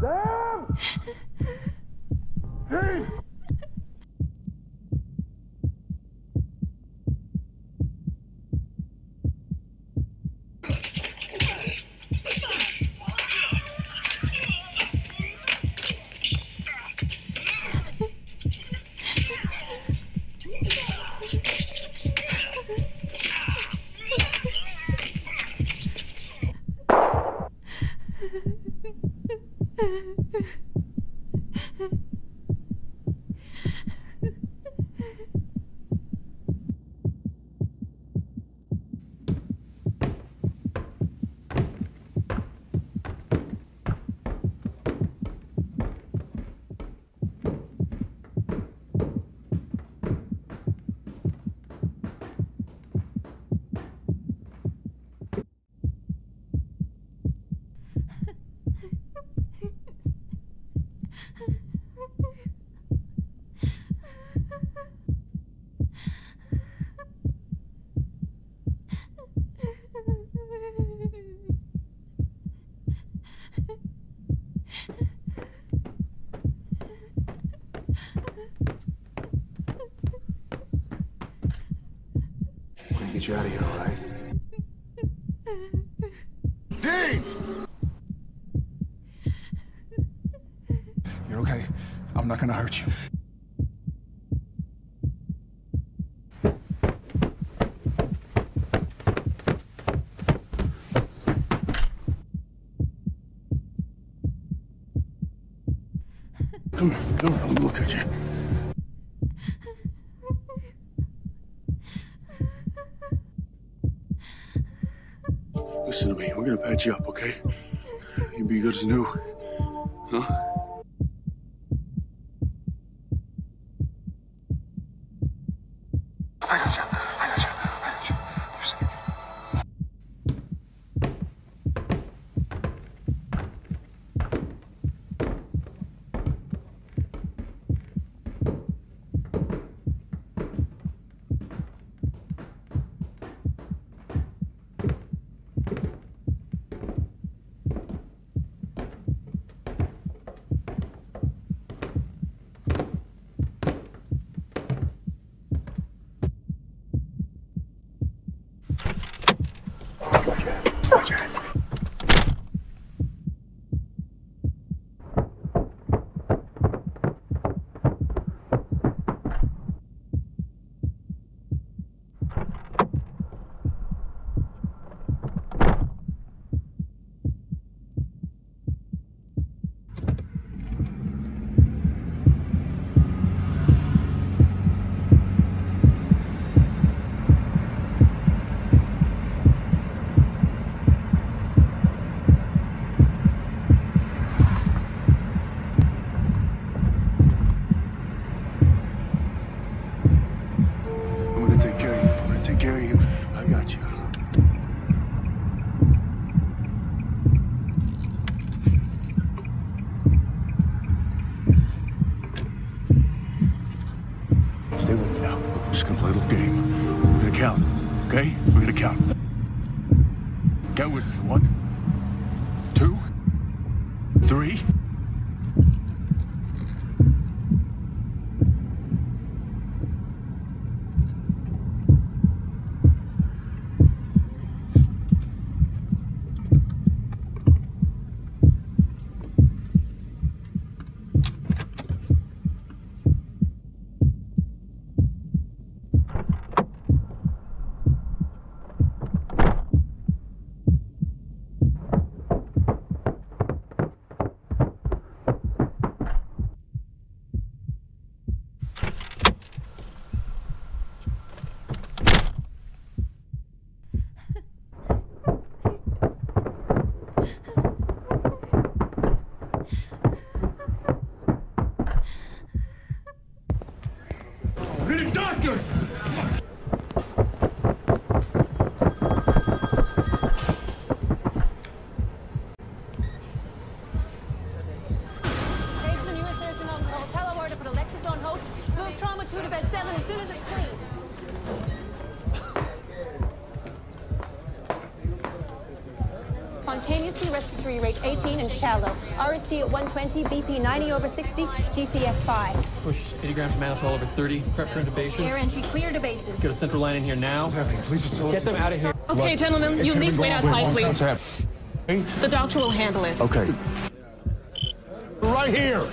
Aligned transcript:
Sam! 0.00 0.76
Hey! 2.68 3.23
Get 83.24 83.28
you 83.28 83.36
out 83.36 83.46
of 83.46 83.52
here, 83.52 83.64
all 83.64 83.78
right? 83.78 83.98
Dean! 86.82 87.24
You're 91.30 91.40
okay. 91.40 91.64
I'm 92.14 92.28
not 92.28 92.38
gonna 92.38 92.52
hurt 92.52 92.80
you. 92.80 92.86
Come 106.72 106.90
here, 106.90 107.00
come 107.18 107.32
here, 107.32 107.46
let 107.46 107.48
me 107.48 107.62
look 107.62 107.80
at 107.80 107.94
you. 107.94 108.33
Listen 115.86 116.08
to 116.08 116.14
me, 116.14 116.32
we're 116.34 116.44
gonna 116.44 116.56
patch 116.56 116.86
you 116.86 116.94
up, 116.94 117.06
okay? 117.08 117.34
You'll 118.36 118.48
be 118.48 118.60
good 118.60 118.74
as 118.74 118.86
new. 118.86 119.04
Huh? 120.10 120.53
I'm 161.06 161.33
Count 220.76 220.92
with 220.92 221.06
me. 221.06 221.28
One, 221.28 221.48
two, 222.74 222.96
three. 224.26 224.60
Spontaneously 297.74 297.80
rate 297.80 298.18
18 298.26 298.40
and 298.40 298.50
shallow. 298.50 298.94
RST 299.16 299.60
at 299.60 299.70
120, 299.70 300.24
BP 300.24 300.60
90 300.62 300.92
over 300.92 301.08
60, 301.08 301.44
GCS 301.46 302.14
5. 302.14 302.66
Push 302.82 302.98
80 303.22 303.34
grams 303.34 303.54
of 303.54 303.60
mannitol 303.60 303.94
over 303.94 304.06
30. 304.06 304.42
Prep 304.54 304.68
for 304.68 304.82
intubation. 304.82 305.20
Air 305.26 305.36
entry 305.36 305.62
clear 305.62 305.92
to 305.92 306.00
bases. 306.00 306.38
Get 306.38 306.50
a 306.50 306.54
central 306.54 306.80
line 306.80 306.96
in 306.96 307.04
here 307.04 307.16
now. 307.16 307.50
Please 307.86 308.02
just 308.02 308.20
Get 308.30 308.44
them 308.44 308.56
out 308.56 308.72
of 308.72 308.80
here. 308.80 308.92
Okay, 309.10 309.36
gentlemen, 309.36 309.84
you 309.84 309.92
Can 309.92 310.00
we 310.00 310.06
please 310.06 310.16
go 310.16 310.22
wait 310.22 310.32
outside, 310.32 310.72
please. 310.72 310.98
happening? 310.98 312.06
The 312.20 312.28
doctor 312.28 312.58
will 312.58 312.70
handle 312.70 313.04
it. 313.04 313.20
Okay. 313.20 313.52
Right 315.20 315.54
here. 315.54 315.86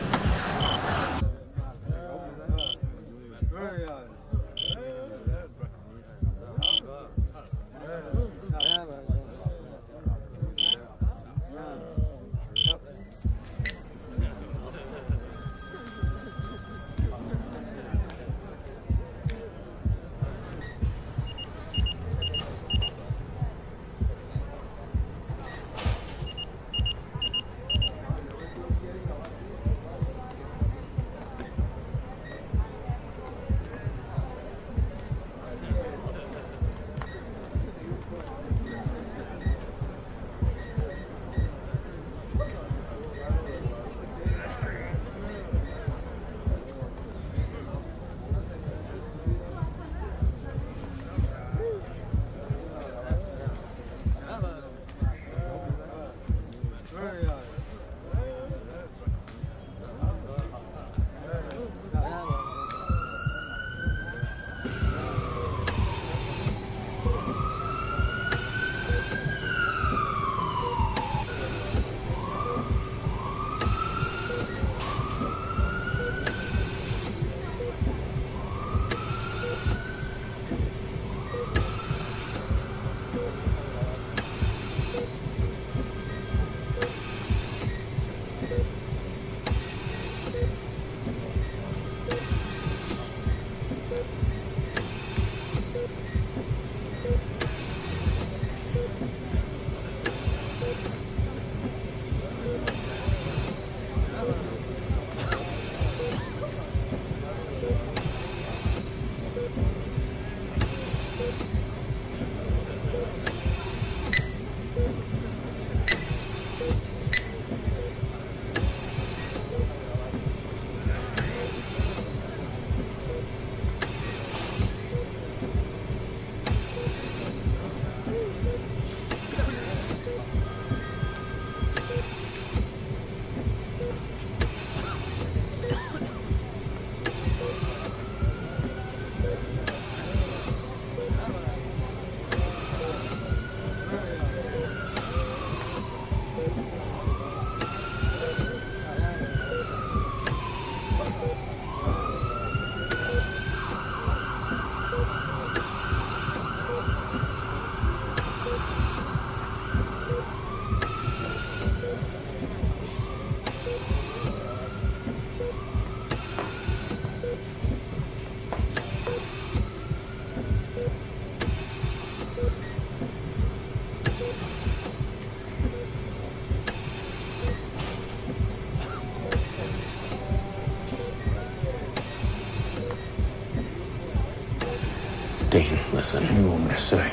Dean, 185.51 185.77
listen. 185.91 186.24
You 186.38 186.50
want 186.50 186.63
me 186.63 186.70
to 186.70 186.75
say? 186.77 187.12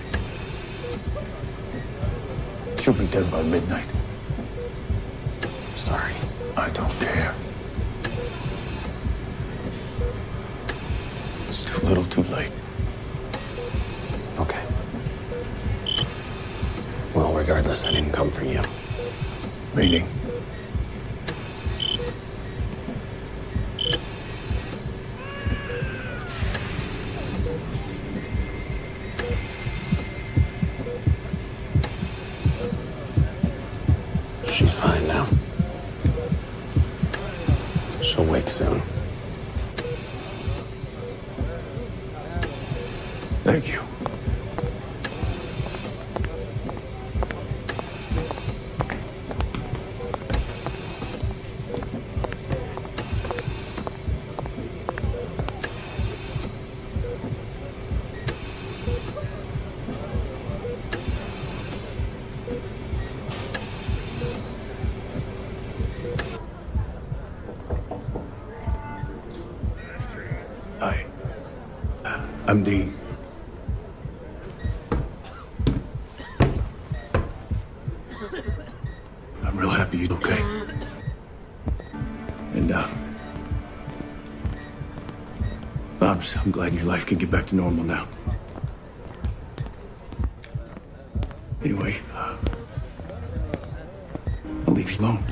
She'll 2.80 2.94
be 2.94 3.06
dead 3.08 3.28
by 3.32 3.42
midnight. 3.42 3.84
Sorry. 5.74 6.12
I 6.56 6.70
don't 6.70 6.92
care. 7.00 7.34
It's 11.48 11.64
too 11.64 11.84
little, 11.84 12.04
too 12.04 12.22
late. 12.32 12.52
Okay. 14.38 14.62
Well, 17.16 17.32
regardless, 17.32 17.84
I 17.84 17.90
didn't 17.90 18.12
come 18.12 18.30
for 18.30 18.44
you. 18.44 18.62
Meaning? 19.74 20.06
Soon. 38.48 38.80
Thank 43.44 43.72
you. 43.72 43.87
I'm 72.48 72.64
Dean. 72.64 72.94
I'm 79.44 79.54
real 79.54 79.68
happy 79.68 79.98
you're 79.98 80.14
okay. 80.14 80.40
And, 82.54 82.72
uh, 82.72 82.88
I'm, 86.00 86.20
just, 86.20 86.38
I'm 86.38 86.50
glad 86.50 86.72
your 86.72 86.84
life 86.84 87.04
can 87.04 87.18
get 87.18 87.30
back 87.30 87.44
to 87.48 87.54
normal 87.54 87.84
now. 87.84 88.08
Anyway, 91.62 91.98
uh, 92.14 92.34
I'll 94.66 94.72
leave 94.72 94.90
you 94.90 94.98
alone. 95.00 95.22